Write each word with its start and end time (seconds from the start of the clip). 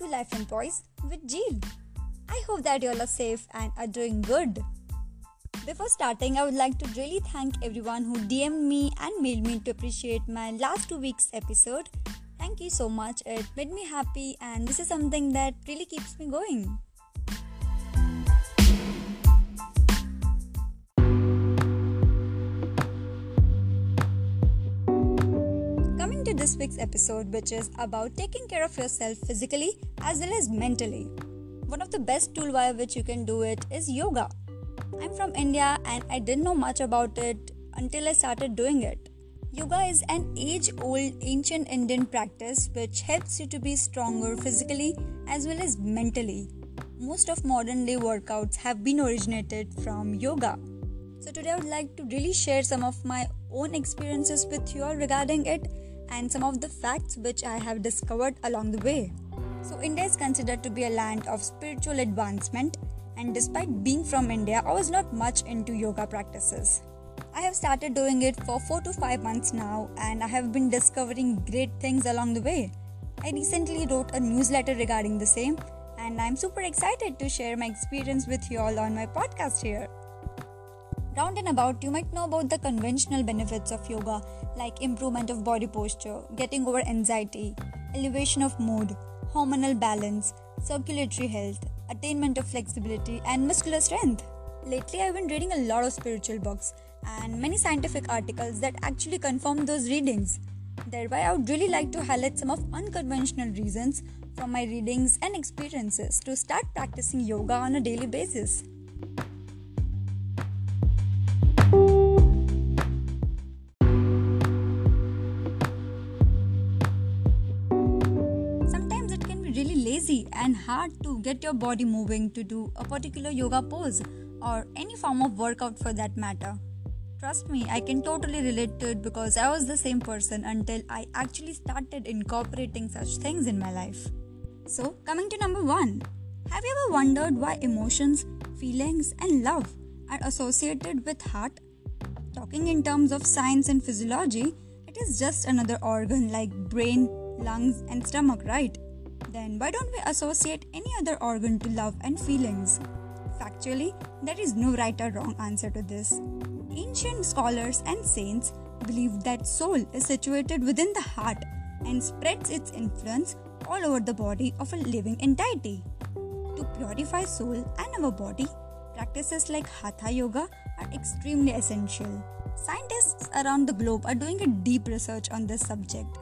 to 0.00 0.06
Life 0.08 0.32
and 0.32 0.48
Poise 0.48 0.82
with 1.10 1.26
Jhil. 1.28 1.62
I 2.26 2.42
hope 2.46 2.62
that 2.62 2.82
you 2.82 2.88
all 2.88 3.02
are 3.02 3.06
safe 3.06 3.46
and 3.52 3.70
are 3.76 3.86
doing 3.86 4.22
good. 4.22 4.58
Before 5.66 5.88
starting, 5.88 6.38
I 6.38 6.44
would 6.44 6.54
like 6.54 6.78
to 6.78 6.88
really 6.96 7.20
thank 7.32 7.54
everyone 7.62 8.04
who 8.04 8.14
DM'd 8.16 8.64
me 8.64 8.92
and 8.98 9.20
mailed 9.20 9.46
me 9.46 9.58
to 9.60 9.72
appreciate 9.72 10.26
my 10.26 10.52
last 10.52 10.88
two 10.88 10.96
weeks' 10.96 11.28
episode. 11.34 11.90
Thank 12.38 12.60
you 12.60 12.70
so 12.70 12.88
much. 12.88 13.22
It 13.26 13.44
made 13.56 13.70
me 13.70 13.86
happy, 13.86 14.38
and 14.40 14.66
this 14.66 14.80
is 14.80 14.88
something 14.88 15.34
that 15.34 15.54
really 15.68 15.84
keeps 15.84 16.18
me 16.18 16.30
going. 16.30 16.78
This 26.40 26.56
week's 26.56 26.78
episode, 26.78 27.30
which 27.34 27.52
is 27.52 27.70
about 27.78 28.16
taking 28.16 28.48
care 28.48 28.64
of 28.64 28.74
yourself 28.78 29.18
physically 29.26 29.78
as 30.00 30.20
well 30.20 30.32
as 30.32 30.48
mentally. 30.48 31.10
One 31.66 31.82
of 31.82 31.90
the 31.90 31.98
best 31.98 32.34
tool 32.34 32.50
via 32.50 32.72
which 32.72 32.96
you 32.96 33.04
can 33.04 33.26
do 33.26 33.42
it 33.42 33.66
is 33.70 33.90
yoga. 33.90 34.26
I'm 35.02 35.14
from 35.14 35.34
India 35.34 35.76
and 35.84 36.02
I 36.08 36.18
didn't 36.18 36.44
know 36.44 36.54
much 36.54 36.80
about 36.80 37.18
it 37.18 37.50
until 37.74 38.08
I 38.08 38.14
started 38.14 38.56
doing 38.56 38.82
it. 38.84 39.10
Yoga 39.52 39.80
is 39.80 40.02
an 40.08 40.32
age 40.34 40.70
old 40.80 41.12
ancient 41.20 41.68
Indian 41.68 42.06
practice 42.06 42.70
which 42.72 43.02
helps 43.02 43.38
you 43.38 43.46
to 43.48 43.58
be 43.58 43.76
stronger 43.76 44.34
physically 44.34 44.96
as 45.28 45.46
well 45.46 45.60
as 45.60 45.76
mentally. 45.76 46.48
Most 46.98 47.28
of 47.28 47.44
modern 47.44 47.84
day 47.84 47.96
workouts 47.96 48.56
have 48.56 48.82
been 48.82 49.00
originated 49.00 49.74
from 49.84 50.14
yoga. 50.14 50.58
So, 51.18 51.30
today 51.30 51.50
I 51.50 51.56
would 51.56 51.66
like 51.66 51.96
to 51.96 52.04
really 52.04 52.32
share 52.32 52.62
some 52.62 52.82
of 52.82 53.04
my 53.04 53.28
own 53.52 53.74
experiences 53.74 54.46
with 54.46 54.74
you 54.74 54.84
all 54.84 54.96
regarding 54.96 55.44
it 55.44 55.70
and 56.10 56.30
some 56.30 56.42
of 56.44 56.60
the 56.60 56.68
facts 56.68 57.16
which 57.16 57.44
I 57.44 57.58
have 57.58 57.82
discovered 57.82 58.34
along 58.44 58.72
the 58.72 58.84
way. 58.84 59.12
So, 59.62 59.80
India 59.80 60.04
is 60.04 60.16
considered 60.16 60.62
to 60.62 60.70
be 60.70 60.84
a 60.84 60.90
land 60.90 61.26
of 61.26 61.42
spiritual 61.42 62.00
advancement, 62.00 62.78
and 63.16 63.34
despite 63.34 63.84
being 63.84 64.04
from 64.04 64.30
India, 64.30 64.62
I 64.64 64.72
was 64.72 64.90
not 64.90 65.12
much 65.14 65.42
into 65.42 65.72
yoga 65.72 66.06
practices. 66.06 66.82
I 67.34 67.42
have 67.42 67.54
started 67.54 67.94
doing 67.94 68.22
it 68.22 68.42
for 68.44 68.58
4 68.58 68.80
to 68.82 68.92
5 68.92 69.22
months 69.22 69.52
now, 69.52 69.90
and 69.98 70.22
I 70.22 70.26
have 70.26 70.52
been 70.52 70.70
discovering 70.70 71.36
great 71.50 71.70
things 71.80 72.06
along 72.06 72.34
the 72.34 72.40
way. 72.40 72.72
I 73.22 73.30
recently 73.32 73.86
wrote 73.86 74.14
a 74.14 74.20
newsletter 74.20 74.74
regarding 74.74 75.18
the 75.18 75.26
same, 75.26 75.58
and 75.98 76.20
I'm 76.20 76.36
super 76.36 76.62
excited 76.62 77.18
to 77.18 77.28
share 77.28 77.56
my 77.56 77.66
experience 77.66 78.26
with 78.26 78.50
you 78.50 78.58
all 78.58 78.78
on 78.78 78.94
my 78.94 79.06
podcast 79.06 79.62
here. 79.62 79.86
Round 81.16 81.36
and 81.36 81.48
about, 81.48 81.84
you 81.84 81.90
might 81.90 82.10
know 82.14 82.24
about 82.24 82.48
the 82.48 82.58
conventional 82.58 83.22
benefits 83.22 83.72
of 83.72 83.88
yoga 83.90 84.22
like 84.60 84.82
improvement 84.82 85.30
of 85.30 85.42
body 85.42 85.66
posture, 85.66 86.20
getting 86.36 86.66
over 86.66 86.80
anxiety, 86.80 87.54
elevation 87.94 88.42
of 88.42 88.58
mood, 88.60 88.94
hormonal 89.34 89.78
balance, 89.78 90.34
circulatory 90.62 91.28
health, 91.28 91.64
attainment 91.88 92.36
of 92.36 92.46
flexibility, 92.46 93.22
and 93.26 93.46
muscular 93.46 93.80
strength. 93.80 94.22
Lately, 94.64 95.00
I've 95.00 95.14
been 95.14 95.28
reading 95.28 95.52
a 95.52 95.62
lot 95.70 95.84
of 95.84 95.94
spiritual 95.94 96.38
books 96.38 96.74
and 97.06 97.40
many 97.40 97.56
scientific 97.56 98.10
articles 98.10 98.60
that 98.60 98.74
actually 98.82 99.18
confirm 99.18 99.64
those 99.64 99.88
readings. 99.88 100.38
Thereby, 100.86 101.20
I 101.22 101.32
would 101.32 101.48
really 101.48 101.68
like 101.68 101.90
to 101.92 102.04
highlight 102.04 102.38
some 102.38 102.50
of 102.50 102.62
unconventional 102.74 103.48
reasons 103.62 104.02
from 104.36 104.52
my 104.52 104.64
readings 104.64 105.18
and 105.22 105.34
experiences 105.34 106.20
to 106.20 106.36
start 106.36 106.64
practicing 106.74 107.20
yoga 107.20 107.54
on 107.54 107.76
a 107.76 107.80
daily 107.80 108.06
basis. 108.06 108.62
And 120.40 120.56
hard 120.56 120.90
to 121.02 121.20
get 121.20 121.42
your 121.42 121.52
body 121.52 121.84
moving 121.84 122.30
to 122.30 122.42
do 122.42 122.72
a 122.76 122.84
particular 122.84 123.30
yoga 123.30 123.60
pose 123.62 124.02
or 124.40 124.66
any 124.74 124.96
form 124.96 125.22
of 125.22 125.38
workout 125.38 125.78
for 125.78 125.92
that 125.92 126.16
matter. 126.16 126.54
Trust 127.18 127.50
me, 127.50 127.66
I 127.68 127.80
can 127.80 128.02
totally 128.02 128.42
relate 128.42 128.78
to 128.78 128.92
it 128.92 129.02
because 129.02 129.36
I 129.36 129.50
was 129.50 129.66
the 129.66 129.76
same 129.76 130.00
person 130.00 130.44
until 130.44 130.80
I 130.88 131.04
actually 131.14 131.52
started 131.52 132.06
incorporating 132.06 132.88
such 132.88 133.18
things 133.18 133.46
in 133.46 133.58
my 133.58 133.70
life. 133.70 134.08
So, 134.66 134.96
coming 135.04 135.28
to 135.28 135.36
number 135.36 135.62
one, 135.62 136.00
have 136.50 136.64
you 136.64 136.74
ever 136.86 136.94
wondered 136.94 137.36
why 137.36 137.58
emotions, 137.60 138.24
feelings, 138.58 139.12
and 139.20 139.44
love 139.44 139.70
are 140.10 140.20
associated 140.22 141.04
with 141.04 141.20
heart? 141.20 141.60
Talking 142.34 142.68
in 142.68 142.82
terms 142.82 143.12
of 143.12 143.26
science 143.26 143.68
and 143.68 143.84
physiology, 143.84 144.54
it 144.86 144.96
is 145.02 145.18
just 145.18 145.46
another 145.46 145.78
organ 145.82 146.32
like 146.32 146.50
brain, 146.70 147.08
lungs, 147.38 147.82
and 147.90 148.06
stomach, 148.06 148.40
right? 148.46 148.78
Then 149.32 149.60
why 149.60 149.70
don't 149.70 149.92
we 149.92 150.00
associate 150.06 150.66
any 150.74 150.90
other 150.98 151.16
organ 151.22 151.60
to 151.60 151.68
love 151.70 151.94
and 152.00 152.18
feelings? 152.18 152.80
Factually, 153.40 153.94
there 154.24 154.38
is 154.38 154.54
no 154.54 154.74
right 154.74 155.00
or 155.00 155.10
wrong 155.10 155.36
answer 155.38 155.70
to 155.70 155.82
this. 155.82 156.20
Ancient 156.74 157.24
scholars 157.24 157.82
and 157.86 158.04
saints 158.04 158.52
believed 158.86 159.22
that 159.22 159.46
soul 159.46 159.86
is 159.92 160.04
situated 160.04 160.64
within 160.64 160.92
the 160.94 161.00
heart 161.00 161.38
and 161.86 162.02
spreads 162.02 162.50
its 162.50 162.72
influence 162.72 163.36
all 163.68 163.84
over 163.86 164.00
the 164.00 164.14
body 164.14 164.52
of 164.58 164.72
a 164.72 164.76
living 164.76 165.16
entity. 165.20 165.84
To 166.56 166.64
purify 166.76 167.22
soul 167.22 167.54
and 167.54 168.04
our 168.04 168.10
body, 168.10 168.48
practices 168.96 169.48
like 169.48 169.68
Hatha 169.68 170.10
Yoga 170.10 170.48
are 170.80 170.90
extremely 170.92 171.52
essential. 171.52 172.24
Scientists 172.56 173.28
around 173.36 173.68
the 173.68 173.74
globe 173.74 174.06
are 174.06 174.14
doing 174.14 174.42
a 174.42 174.48
deep 174.48 174.88
research 174.88 175.30
on 175.30 175.46
this 175.46 175.60
subject. 175.60 176.18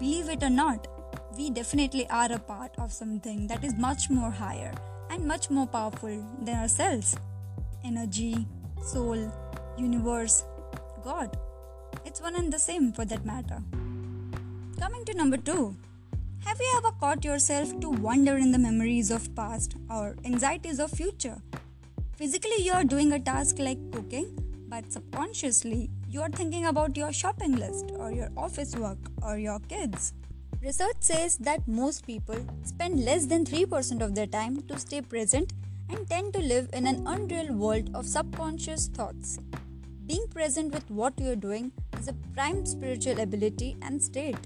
Believe 0.00 0.28
it 0.28 0.42
or 0.42 0.50
not, 0.50 0.88
we 1.36 1.48
definitely 1.50 2.06
are 2.10 2.30
a 2.30 2.38
part 2.38 2.74
of 2.78 2.92
something 2.92 3.46
that 3.46 3.64
is 3.64 3.74
much 3.74 4.10
more 4.10 4.30
higher 4.30 4.74
and 5.10 5.26
much 5.26 5.48
more 5.50 5.66
powerful 5.66 6.24
than 6.42 6.56
ourselves. 6.56 7.16
Energy, 7.84 8.46
soul, 8.82 9.32
universe, 9.78 10.44
God. 11.02 11.36
It's 12.04 12.20
one 12.20 12.36
and 12.36 12.52
the 12.52 12.58
same 12.58 12.92
for 12.92 13.04
that 13.06 13.24
matter. 13.24 13.62
Coming 14.78 15.04
to 15.06 15.14
number 15.14 15.36
two. 15.36 15.76
Have 16.44 16.58
you 16.60 16.74
ever 16.76 16.90
caught 16.98 17.24
yourself 17.24 17.78
to 17.80 17.88
wander 17.88 18.36
in 18.36 18.52
the 18.52 18.58
memories 18.58 19.10
of 19.10 19.34
past 19.34 19.76
or 19.88 20.16
anxieties 20.24 20.80
of 20.80 20.90
future? 20.90 21.40
Physically 22.16 22.62
you 22.62 22.72
are 22.72 22.84
doing 22.84 23.12
a 23.12 23.18
task 23.18 23.58
like 23.58 23.78
cooking, 23.92 24.36
but 24.68 24.92
subconsciously 24.92 25.88
you 26.10 26.20
are 26.20 26.28
thinking 26.28 26.66
about 26.66 26.96
your 26.96 27.12
shopping 27.12 27.56
list 27.56 27.92
or 27.96 28.10
your 28.12 28.28
office 28.36 28.76
work 28.76 28.98
or 29.22 29.38
your 29.38 29.60
kids. 29.60 30.12
Research 30.62 30.98
says 31.00 31.38
that 31.38 31.66
most 31.66 32.06
people 32.06 32.36
spend 32.62 33.04
less 33.04 33.26
than 33.26 33.44
3% 33.44 34.00
of 34.00 34.14
their 34.14 34.28
time 34.28 34.62
to 34.68 34.78
stay 34.78 35.00
present 35.00 35.52
and 35.88 36.08
tend 36.08 36.32
to 36.34 36.38
live 36.38 36.68
in 36.72 36.86
an 36.86 37.02
unreal 37.04 37.52
world 37.52 37.90
of 37.94 38.06
subconscious 38.06 38.86
thoughts. 38.86 39.40
Being 40.06 40.28
present 40.28 40.72
with 40.72 40.88
what 40.88 41.18
you 41.18 41.32
are 41.32 41.42
doing 41.48 41.72
is 41.98 42.06
a 42.06 42.12
prime 42.32 42.64
spiritual 42.64 43.18
ability 43.18 43.76
and 43.82 44.00
state. 44.00 44.36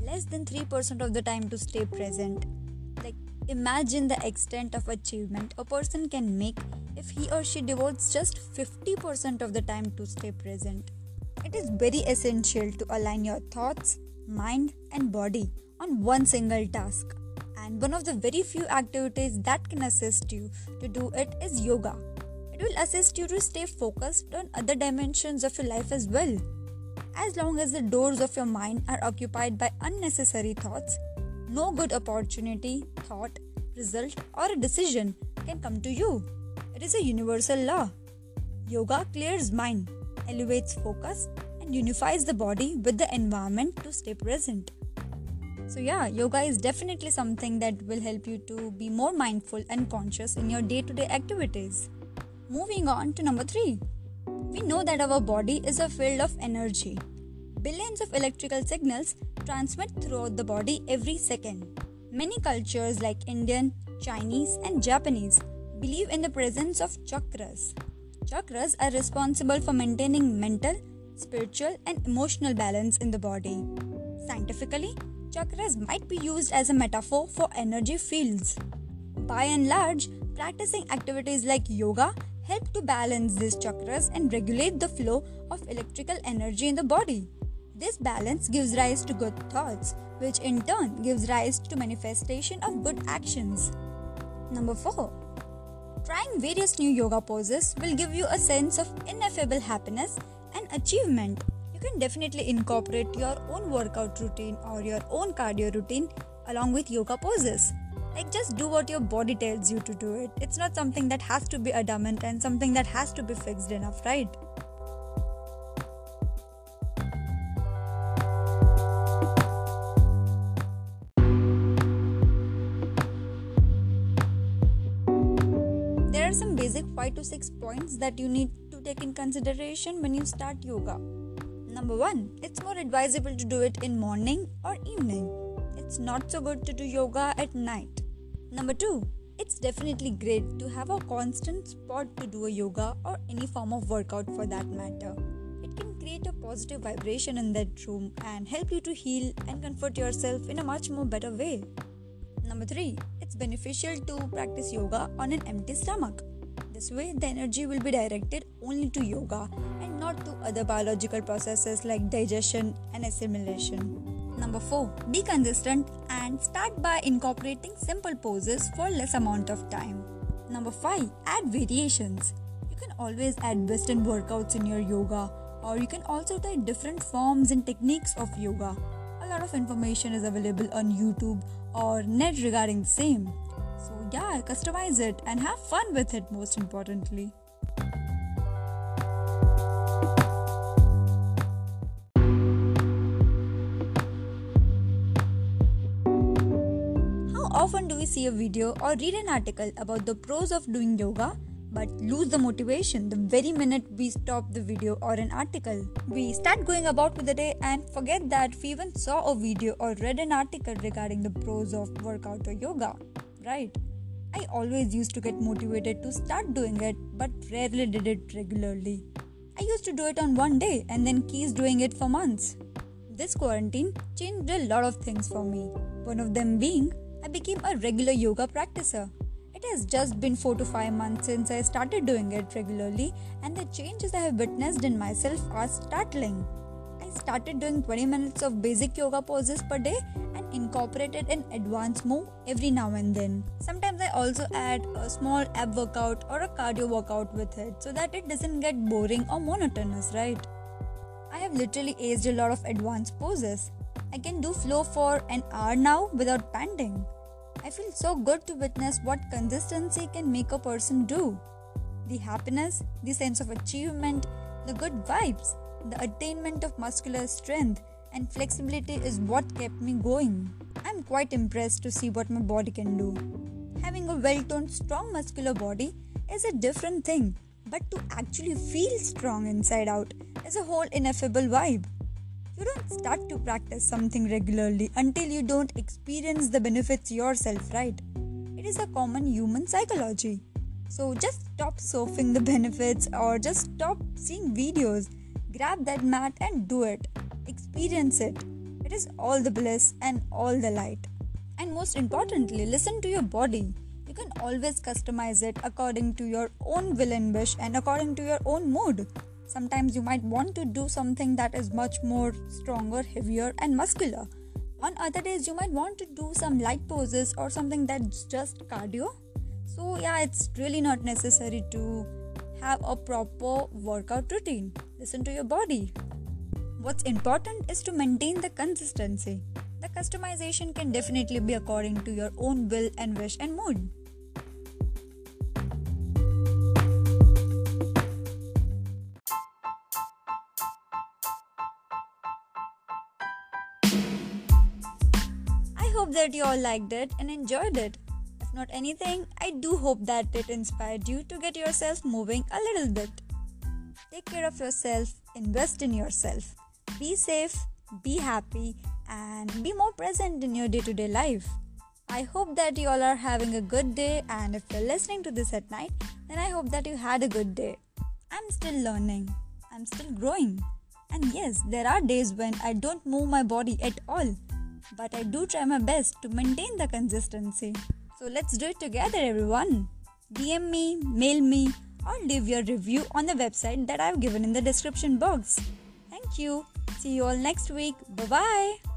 Less 0.00 0.24
than 0.24 0.44
3% 0.44 1.02
of 1.02 1.12
the 1.12 1.22
time 1.22 1.48
to 1.48 1.58
stay 1.58 1.84
present. 1.84 2.46
Like, 3.02 3.16
imagine 3.48 4.06
the 4.06 4.24
extent 4.24 4.76
of 4.76 4.86
achievement 4.86 5.52
a 5.58 5.64
person 5.64 6.08
can 6.08 6.38
make 6.38 6.58
if 6.94 7.10
he 7.10 7.28
or 7.32 7.42
she 7.42 7.60
devotes 7.60 8.12
just 8.12 8.38
50% 8.54 9.42
of 9.42 9.52
the 9.52 9.62
time 9.62 9.90
to 9.96 10.06
stay 10.06 10.30
present. 10.30 10.92
It 11.44 11.56
is 11.56 11.70
very 11.70 12.04
essential 12.14 12.70
to 12.70 12.86
align 12.88 13.24
your 13.24 13.40
thoughts, 13.50 13.98
mind, 14.28 14.72
and 14.92 15.12
body 15.12 15.50
on 15.80 16.02
one 16.02 16.26
single 16.26 16.66
task. 16.68 17.14
And 17.58 17.80
one 17.80 17.94
of 17.94 18.04
the 18.04 18.14
very 18.14 18.42
few 18.42 18.66
activities 18.66 19.40
that 19.42 19.68
can 19.68 19.82
assist 19.82 20.32
you 20.32 20.50
to 20.80 20.88
do 20.88 21.10
it 21.14 21.34
is 21.42 21.60
yoga. 21.60 21.96
It 22.52 22.62
will 22.62 22.82
assist 22.82 23.18
you 23.18 23.26
to 23.28 23.40
stay 23.40 23.66
focused 23.66 24.34
on 24.34 24.48
other 24.54 24.74
dimensions 24.74 25.44
of 25.44 25.56
your 25.58 25.66
life 25.66 25.92
as 25.92 26.08
well. 26.08 26.36
As 27.16 27.36
long 27.36 27.58
as 27.58 27.72
the 27.72 27.82
doors 27.82 28.20
of 28.20 28.36
your 28.36 28.46
mind 28.46 28.84
are 28.88 28.98
occupied 29.02 29.58
by 29.58 29.70
unnecessary 29.80 30.54
thoughts, 30.54 30.98
no 31.48 31.72
good 31.72 31.92
opportunity, 31.92 32.84
thought, 33.00 33.38
result, 33.76 34.14
or 34.34 34.50
a 34.52 34.56
decision 34.56 35.14
can 35.46 35.60
come 35.60 35.80
to 35.80 35.90
you. 35.90 36.22
It 36.74 36.82
is 36.82 36.94
a 36.94 37.02
universal 37.02 37.58
law. 37.58 37.90
Yoga 38.68 39.06
clears 39.12 39.52
mind, 39.52 39.90
elevates 40.28 40.74
focus, 40.74 41.28
unifies 41.72 42.24
the 42.24 42.34
body 42.34 42.76
with 42.76 42.98
the 42.98 43.12
environment 43.14 43.76
to 43.82 43.92
stay 43.92 44.14
present. 44.14 44.70
So, 45.66 45.80
yeah, 45.80 46.06
yoga 46.06 46.40
is 46.42 46.58
definitely 46.58 47.10
something 47.10 47.58
that 47.58 47.82
will 47.82 48.00
help 48.00 48.26
you 48.26 48.38
to 48.38 48.70
be 48.70 48.88
more 48.88 49.12
mindful 49.12 49.64
and 49.68 49.90
conscious 49.90 50.36
in 50.36 50.48
your 50.48 50.62
day 50.62 50.82
to 50.82 50.92
day 50.92 51.06
activities. 51.06 51.90
Moving 52.48 52.86
on 52.86 53.12
to 53.14 53.22
number 53.24 53.42
three. 53.42 53.80
We 54.26 54.60
know 54.60 54.84
that 54.84 55.00
our 55.00 55.20
body 55.20 55.60
is 55.66 55.80
a 55.80 55.88
field 55.88 56.20
of 56.20 56.36
energy. 56.40 56.96
Billions 57.62 58.00
of 58.00 58.14
electrical 58.14 58.64
signals 58.64 59.16
transmit 59.44 59.90
throughout 60.00 60.36
the 60.36 60.44
body 60.44 60.82
every 60.86 61.18
second. 61.18 61.82
Many 62.12 62.38
cultures 62.40 63.02
like 63.02 63.26
Indian, 63.26 63.72
Chinese, 64.00 64.58
and 64.64 64.82
Japanese 64.82 65.40
believe 65.80 66.08
in 66.10 66.22
the 66.22 66.30
presence 66.30 66.80
of 66.80 66.96
chakras. 67.04 67.74
Chakras 68.24 68.76
are 68.80 68.90
responsible 68.92 69.60
for 69.60 69.72
maintaining 69.72 70.38
mental, 70.38 70.80
spiritual, 71.16 71.76
and 71.86 72.04
emotional 72.06 72.54
balance 72.54 72.98
in 72.98 73.10
the 73.10 73.18
body. 73.18 73.64
Scientifically, 74.26 74.94
chakras 75.30 75.76
might 75.88 76.06
be 76.08 76.16
used 76.18 76.52
as 76.52 76.70
a 76.70 76.74
metaphor 76.74 77.28
for 77.28 77.48
energy 77.54 77.96
fields. 77.96 78.56
By 79.26 79.44
and 79.44 79.68
large, 79.68 80.08
practicing 80.34 80.90
activities 80.90 81.44
like 81.44 81.62
yoga 81.68 82.14
help 82.44 82.72
to 82.72 82.82
balance 82.82 83.34
these 83.34 83.56
chakras 83.56 84.10
and 84.14 84.32
regulate 84.32 84.78
the 84.78 84.88
flow 84.88 85.24
of 85.50 85.68
electrical 85.68 86.16
energy 86.24 86.68
in 86.68 86.74
the 86.74 86.84
body. 86.84 87.28
This 87.74 87.96
balance 87.96 88.48
gives 88.48 88.76
rise 88.76 89.04
to 89.04 89.14
good 89.14 89.36
thoughts, 89.50 89.94
which 90.18 90.38
in 90.38 90.62
turn 90.62 91.02
gives 91.02 91.28
rise 91.28 91.58
to 91.58 91.76
manifestation 91.76 92.62
of 92.62 92.82
good 92.82 93.02
actions. 93.06 93.72
Number 94.50 94.74
4. 94.74 95.12
Trying 96.06 96.40
various 96.40 96.78
new 96.78 96.88
yoga 96.88 97.20
poses 97.20 97.74
will 97.80 97.96
give 97.96 98.14
you 98.14 98.26
a 98.30 98.38
sense 98.38 98.78
of 98.78 98.88
ineffable 99.06 99.60
happiness 99.60 100.16
and 100.66 100.82
achievement. 100.82 101.44
You 101.74 101.80
can 101.80 101.98
definitely 101.98 102.48
incorporate 102.48 103.14
your 103.16 103.36
own 103.50 103.70
workout 103.70 104.20
routine 104.20 104.56
or 104.64 104.80
your 104.80 105.00
own 105.10 105.32
cardio 105.34 105.74
routine 105.74 106.08
along 106.48 106.72
with 106.72 106.90
yoga 106.90 107.16
poses. 107.16 107.72
Like, 108.14 108.32
just 108.32 108.56
do 108.56 108.68
what 108.68 108.88
your 108.88 109.00
body 109.00 109.34
tells 109.34 109.70
you 109.70 109.80
to 109.80 109.94
do 109.94 110.14
it. 110.14 110.30
It's 110.40 110.56
not 110.56 110.74
something 110.74 111.08
that 111.08 111.20
has 111.20 111.48
to 111.48 111.58
be 111.58 111.72
adamant 111.72 112.24
and 112.24 112.40
something 112.40 112.72
that 112.72 112.86
has 112.86 113.12
to 113.14 113.22
be 113.22 113.34
fixed 113.34 113.72
enough, 113.72 114.04
right? 114.06 114.28
There 126.10 126.24
are 126.24 126.32
some 126.32 126.56
basic 126.56 126.86
5 126.96 127.14
to 127.16 127.24
6 127.24 127.50
points 127.60 127.98
that 127.98 128.18
you 128.18 128.28
need 128.28 128.50
take 128.86 129.02
in 129.02 129.12
consideration 129.12 130.00
when 130.00 130.14
you 130.14 130.24
start 130.24 130.64
yoga. 130.64 130.96
Number 131.76 131.96
1, 131.96 132.38
it's 132.44 132.62
more 132.62 132.78
advisable 132.78 133.34
to 133.36 133.44
do 133.44 133.60
it 133.62 133.78
in 133.82 133.98
morning 133.98 134.48
or 134.64 134.76
evening. 134.86 135.24
It's 135.76 135.98
not 135.98 136.30
so 136.30 136.40
good 136.40 136.64
to 136.66 136.72
do 136.72 136.84
yoga 136.84 137.34
at 137.36 137.52
night. 137.52 138.02
Number 138.52 138.74
2, 138.74 139.02
it's 139.40 139.58
definitely 139.58 140.12
great 140.12 140.60
to 140.60 140.68
have 140.68 140.90
a 140.90 141.00
constant 141.00 141.66
spot 141.66 142.16
to 142.18 142.28
do 142.28 142.46
a 142.46 142.50
yoga 142.50 142.96
or 143.04 143.18
any 143.28 143.48
form 143.48 143.72
of 143.72 143.90
workout 143.90 144.26
for 144.36 144.46
that 144.46 144.68
matter. 144.68 145.16
It 145.64 145.76
can 145.76 145.98
create 145.98 146.28
a 146.28 146.32
positive 146.32 146.82
vibration 146.82 147.38
in 147.38 147.52
that 147.54 147.84
room 147.88 148.12
and 148.24 148.46
help 148.46 148.70
you 148.70 148.80
to 148.82 148.94
heal 148.94 149.32
and 149.48 149.64
comfort 149.64 149.98
yourself 149.98 150.48
in 150.48 150.60
a 150.60 150.64
much 150.64 150.90
more 150.90 151.04
better 151.04 151.32
way. 151.32 151.64
Number 152.44 152.66
3, 152.66 152.96
it's 153.20 153.34
beneficial 153.34 153.96
to 153.96 154.28
practice 154.28 154.72
yoga 154.72 155.10
on 155.18 155.32
an 155.32 155.44
empty 155.48 155.74
stomach. 155.74 156.22
This 156.72 156.90
way, 156.90 157.12
the 157.16 157.26
energy 157.26 157.66
will 157.66 157.80
be 157.80 157.90
directed 157.90 158.44
only 158.66 158.90
to 158.90 159.04
yoga 159.04 159.48
and 159.80 159.98
not 160.00 160.24
to 160.24 160.32
other 160.44 160.64
biological 160.64 161.22
processes 161.22 161.84
like 161.84 162.10
digestion 162.10 162.74
and 162.94 163.04
assimilation. 163.04 164.02
Number 164.38 164.60
4. 164.60 164.92
Be 165.10 165.22
consistent 165.22 165.88
and 166.10 166.40
start 166.40 166.82
by 166.82 167.00
incorporating 167.04 167.72
simple 167.76 168.14
poses 168.14 168.68
for 168.76 168.90
less 168.90 169.14
amount 169.14 169.50
of 169.50 169.70
time. 169.70 170.04
Number 170.50 170.70
5. 170.70 171.10
Add 171.26 171.46
variations. 171.46 172.34
You 172.70 172.76
can 172.76 172.94
always 172.98 173.36
add 173.42 173.68
western 173.68 174.04
workouts 174.04 174.54
in 174.54 174.66
your 174.66 174.80
yoga 174.80 175.30
or 175.62 175.78
you 175.78 175.86
can 175.86 176.02
also 176.02 176.38
try 176.38 176.56
different 176.56 177.02
forms 177.02 177.50
and 177.50 177.64
techniques 177.64 178.14
of 178.16 178.28
yoga. 178.38 178.76
A 179.22 179.26
lot 179.26 179.42
of 179.42 179.54
information 179.54 180.12
is 180.12 180.22
available 180.24 180.68
on 180.72 180.92
YouTube 180.92 181.42
or 181.74 182.02
net 182.02 182.36
regarding 182.42 182.80
the 182.80 182.86
same. 182.86 183.32
So 183.78 183.92
yeah, 184.12 184.40
customize 184.44 185.00
it 185.00 185.20
and 185.26 185.40
have 185.40 185.58
fun 185.58 185.92
with 185.92 186.14
it 186.14 186.30
most 186.30 186.56
importantly. 186.58 187.32
Often 197.66 197.88
do 197.88 197.96
we 197.96 198.06
see 198.06 198.26
a 198.26 198.30
video 198.30 198.66
or 198.80 198.90
read 198.98 199.14
an 199.20 199.28
article 199.28 199.70
about 199.84 200.06
the 200.06 200.14
pros 200.14 200.52
of 200.56 200.66
doing 200.72 200.96
yoga 200.96 201.36
but 201.76 201.88
lose 202.10 202.28
the 202.34 202.38
motivation 202.38 203.08
the 203.08 203.16
very 203.32 203.50
minute 203.60 203.86
we 204.00 204.08
stop 204.08 204.52
the 204.52 204.60
video 204.62 204.92
or 205.02 205.14
an 205.14 205.32
article. 205.32 205.84
We 206.06 206.32
start 206.32 206.64
going 206.64 206.86
about 206.86 207.16
with 207.16 207.26
the 207.26 207.34
day 207.34 207.54
and 207.62 207.82
forget 207.90 208.30
that 208.30 208.54
we 208.62 208.68
even 208.68 208.94
saw 208.94 209.32
a 209.32 209.34
video 209.34 209.74
or 209.80 209.96
read 210.00 210.20
an 210.20 210.30
article 210.30 210.76
regarding 210.76 211.22
the 211.22 211.30
pros 211.30 211.74
of 211.74 211.90
workout 212.02 212.46
or 212.46 212.52
yoga, 212.52 212.94
right? 213.44 213.76
I 214.32 214.46
always 214.52 214.94
used 214.94 215.12
to 215.14 215.20
get 215.20 215.40
motivated 215.40 216.04
to 216.04 216.12
start 216.12 216.54
doing 216.54 216.80
it 216.80 216.94
but 217.14 217.32
rarely 217.50 217.86
did 217.86 218.06
it 218.06 218.32
regularly. 218.32 219.02
I 219.58 219.62
used 219.62 219.84
to 219.86 219.92
do 219.92 220.06
it 220.06 220.20
on 220.20 220.36
one 220.36 220.60
day 220.60 220.84
and 220.88 221.04
then 221.04 221.22
keep 221.22 221.56
doing 221.56 221.80
it 221.80 221.94
for 221.94 222.08
months. 222.08 222.56
This 223.10 223.34
quarantine 223.34 223.92
changed 224.16 224.50
a 224.50 224.68
lot 224.68 224.84
of 224.84 224.94
things 224.98 225.26
for 225.26 225.44
me. 225.44 225.64
One 226.04 226.20
of 226.20 226.32
them 226.32 226.60
being 226.60 226.92
I 227.26 227.28
became 227.28 227.60
a 227.64 227.76
regular 227.78 228.12
yoga 228.12 228.46
practicer. 228.46 229.10
It 229.52 229.64
has 229.72 229.84
just 229.84 230.20
been 230.20 230.36
4 230.36 230.54
to 230.58 230.64
5 230.64 230.92
months 230.92 231.26
since 231.26 231.50
I 231.50 231.60
started 231.62 232.06
doing 232.06 232.30
it 232.30 232.52
regularly, 232.54 233.12
and 233.42 233.56
the 233.56 233.64
changes 233.78 234.14
I 234.14 234.18
have 234.18 234.38
witnessed 234.38 234.84
in 234.84 234.96
myself 234.96 235.40
are 235.50 235.66
startling. 235.66 236.46
I 237.02 237.08
started 237.08 237.58
doing 237.58 237.82
20 237.82 238.06
minutes 238.06 238.42
of 238.42 238.62
basic 238.62 238.96
yoga 238.96 239.20
poses 239.20 239.60
per 239.68 239.78
day 239.78 239.96
and 240.36 240.54
incorporated 240.54 241.28
an 241.28 241.42
advanced 241.50 242.06
move 242.06 242.28
every 242.46 242.70
now 242.70 242.94
and 242.94 243.12
then. 243.12 243.42
Sometimes 243.58 244.00
I 244.00 244.10
also 244.10 244.46
add 244.54 244.86
a 244.94 245.10
small 245.10 245.44
ab 245.56 245.74
workout 245.74 246.24
or 246.30 246.42
a 246.42 246.48
cardio 246.48 246.88
workout 246.88 247.34
with 247.34 247.58
it 247.58 247.82
so 247.82 247.90
that 247.90 248.14
it 248.14 248.28
doesn't 248.28 248.60
get 248.60 248.84
boring 248.84 249.26
or 249.28 249.40
monotonous, 249.40 250.12
right? 250.14 250.38
I 251.32 251.38
have 251.38 251.54
literally 251.54 251.96
aged 251.98 252.26
a 252.26 252.32
lot 252.34 252.52
of 252.52 252.64
advanced 252.64 253.18
poses. 253.18 253.72
I 254.12 254.18
can 254.18 254.40
do 254.40 254.52
flow 254.52 254.84
for 254.84 255.24
an 255.28 255.42
hour 255.50 255.74
now 255.74 256.08
without 256.14 256.52
panting. 256.52 257.04
I 257.66 257.70
feel 257.70 257.90
so 257.90 258.14
good 258.14 258.46
to 258.46 258.54
witness 258.54 259.00
what 259.02 259.28
consistency 259.28 260.08
can 260.12 260.30
make 260.30 260.52
a 260.52 260.58
person 260.66 261.04
do. 261.04 261.36
The 262.06 262.18
happiness, 262.18 262.84
the 263.02 263.12
sense 263.12 263.40
of 263.40 263.50
achievement, 263.50 264.28
the 264.68 264.72
good 264.72 264.92
vibes, 265.04 265.56
the 265.90 266.00
attainment 266.00 266.62
of 266.62 266.78
muscular 266.78 267.26
strength 267.26 267.82
and 268.12 268.32
flexibility 268.32 268.94
is 268.94 269.18
what 269.18 269.52
kept 269.56 269.80
me 269.80 269.94
going. 269.94 270.48
I'm 270.84 271.02
quite 271.02 271.32
impressed 271.32 271.82
to 271.82 271.90
see 271.90 272.08
what 272.08 272.30
my 272.30 272.38
body 272.38 272.70
can 272.70 272.96
do. 272.96 273.10
Having 273.82 274.10
a 274.10 274.14
well 274.14 274.44
toned, 274.44 274.70
strong 274.70 275.12
muscular 275.12 275.52
body 275.52 275.92
is 276.32 276.44
a 276.44 276.52
different 276.52 277.04
thing, 277.04 277.36
but 277.66 277.90
to 277.90 278.00
actually 278.12 278.54
feel 278.54 278.96
strong 279.00 279.48
inside 279.48 279.88
out 279.88 280.14
is 280.46 280.54
a 280.54 280.62
whole 280.62 280.86
ineffable 280.92 281.48
vibe. 281.56 281.84
You 282.58 282.64
don't 282.64 282.90
start 282.90 283.28
to 283.28 283.38
practice 283.38 283.86
something 283.86 284.30
regularly 284.30 284.90
until 284.96 285.28
you 285.28 285.42
don't 285.42 285.70
experience 285.76 286.48
the 286.48 286.58
benefits 286.58 287.12
yourself, 287.12 287.72
right? 287.74 288.00
It 288.56 288.64
is 288.64 288.78
a 288.78 288.86
common 288.86 289.26
human 289.26 289.66
psychology. 289.66 290.40
So 290.88 291.14
just 291.14 291.42
stop 291.54 291.76
surfing 291.76 292.32
the 292.32 292.40
benefits 292.40 293.08
or 293.12 293.38
just 293.38 293.74
stop 293.74 293.98
seeing 294.14 294.54
videos. 294.56 295.10
Grab 295.54 295.84
that 295.84 296.02
mat 296.02 296.32
and 296.40 296.66
do 296.66 296.84
it. 296.84 297.06
Experience 297.46 298.20
it. 298.20 298.42
It 298.86 298.92
is 298.92 299.06
all 299.18 299.42
the 299.42 299.50
bliss 299.50 299.92
and 300.00 300.22
all 300.32 300.58
the 300.58 300.70
light. 300.70 301.06
And 301.58 301.74
most 301.74 301.94
importantly, 301.94 302.64
listen 302.64 303.02
to 303.02 303.08
your 303.08 303.22
body. 303.22 303.74
You 304.08 304.14
can 304.14 304.30
always 304.40 304.80
customize 304.80 305.42
it 305.42 305.58
according 305.62 306.14
to 306.14 306.24
your 306.24 306.50
own 306.64 306.96
will 306.96 307.12
and 307.12 307.34
wish 307.34 307.54
and 307.60 307.76
according 307.76 308.14
to 308.14 308.22
your 308.22 308.38
own 308.46 308.72
mood. 308.72 309.06
Sometimes 309.56 309.96
you 309.96 310.02
might 310.02 310.22
want 310.22 310.54
to 310.56 310.66
do 310.66 310.86
something 310.86 311.34
that 311.36 311.54
is 311.54 311.72
much 311.72 311.96
more 312.02 312.34
stronger, 312.46 313.02
heavier, 313.02 313.54
and 313.56 313.74
muscular. 313.74 314.28
On 314.82 314.92
other 314.98 315.22
days, 315.22 315.46
you 315.46 315.54
might 315.54 315.70
want 315.70 315.96
to 315.96 316.04
do 316.04 316.32
some 316.34 316.58
light 316.58 316.86
poses 316.86 317.32
or 317.38 317.48
something 317.48 317.86
that's 317.86 318.24
just 318.24 318.58
cardio. 318.68 319.14
So, 319.64 319.98
yeah, 319.98 320.20
it's 320.20 320.50
really 320.58 320.82
not 320.82 321.04
necessary 321.04 321.64
to 321.70 322.04
have 322.60 322.82
a 322.84 322.94
proper 322.94 323.64
workout 323.72 324.30
routine. 324.30 324.74
Listen 324.98 325.24
to 325.24 325.32
your 325.32 325.44
body. 325.44 325.90
What's 326.82 327.04
important 327.04 327.70
is 327.70 327.82
to 327.84 327.92
maintain 327.92 328.42
the 328.42 328.50
consistency. 328.50 329.40
The 329.80 329.88
customization 329.88 330.74
can 330.74 330.92
definitely 330.92 331.40
be 331.40 331.54
according 331.54 332.02
to 332.02 332.10
your 332.10 332.30
own 332.36 332.68
will 332.68 332.90
and 332.98 333.16
wish 333.16 333.38
and 333.40 333.56
mood. 333.56 333.88
Hope 346.06 346.14
that 346.14 346.34
you 346.34 346.44
all 346.44 346.56
liked 346.56 346.92
it 346.92 347.10
and 347.18 347.28
enjoyed 347.28 347.76
it. 347.76 347.98
If 348.40 348.54
not 348.54 348.68
anything, 348.70 349.26
I 349.40 349.50
do 349.50 349.76
hope 349.76 349.98
that 350.02 350.26
it 350.34 350.48
inspired 350.48 351.08
you 351.08 351.24
to 351.24 351.38
get 351.38 351.56
yourself 351.56 352.04
moving 352.04 352.44
a 352.52 352.60
little 352.66 352.92
bit. 352.92 353.10
Take 354.12 354.26
care 354.26 354.46
of 354.46 354.60
yourself, 354.60 355.12
invest 355.34 355.82
in 355.82 355.92
yourself. 355.92 356.54
Be 357.00 357.16
safe, 357.16 357.56
be 358.04 358.18
happy, 358.18 358.76
and 359.08 359.50
be 359.64 359.72
more 359.72 359.92
present 359.94 360.44
in 360.44 360.54
your 360.54 360.68
day 360.68 360.78
to 360.78 360.94
day 360.94 361.08
life. 361.08 361.48
I 362.08 362.22
hope 362.22 362.54
that 362.54 362.78
you 362.78 362.86
all 362.86 363.02
are 363.02 363.16
having 363.16 363.56
a 363.56 363.60
good 363.60 363.96
day, 363.96 364.22
and 364.28 364.54
if 364.54 364.62
you're 364.70 364.88
listening 364.92 365.24
to 365.24 365.32
this 365.32 365.52
at 365.52 365.68
night, 365.72 365.90
then 366.28 366.38
I 366.38 366.50
hope 366.50 366.70
that 366.70 366.86
you 366.86 366.96
had 366.96 367.24
a 367.24 367.34
good 367.36 367.56
day. 367.56 367.78
I'm 368.30 368.48
still 368.50 368.80
learning, 368.80 369.34
I'm 369.72 369.86
still 369.86 370.12
growing. 370.12 370.62
And 371.10 371.24
yes, 371.34 371.62
there 371.68 371.88
are 371.88 372.00
days 372.00 372.32
when 372.32 372.54
I 372.62 372.74
don't 372.74 373.04
move 373.04 373.28
my 373.28 373.42
body 373.42 373.76
at 373.82 373.98
all 374.08 374.36
but 374.96 375.14
I 375.14 375.22
do 375.22 375.46
try 375.46 375.64
my 375.64 375.78
best 375.78 376.20
to 376.22 376.28
maintain 376.28 376.76
the 376.76 376.88
consistency. 376.88 377.74
So 378.18 378.26
let's 378.26 378.56
do 378.56 378.66
it 378.66 378.80
together, 378.80 379.18
everyone. 379.18 379.88
DM 380.32 380.70
me, 380.70 380.96
mail 381.04 381.40
me, 381.40 381.68
or 382.06 382.14
leave 382.24 382.48
your 382.48 382.62
review 382.62 383.04
on 383.12 383.26
the 383.26 383.34
website 383.34 383.86
that 383.86 384.00
I've 384.00 384.20
given 384.20 384.44
in 384.44 384.52
the 384.52 384.62
description 384.62 385.18
box. 385.18 385.60
Thank 386.10 386.38
you. 386.38 386.66
See 386.98 387.14
you 387.14 387.24
all 387.24 387.36
next 387.36 387.70
week. 387.70 387.94
Bye 388.08 388.26
bye. 388.26 388.95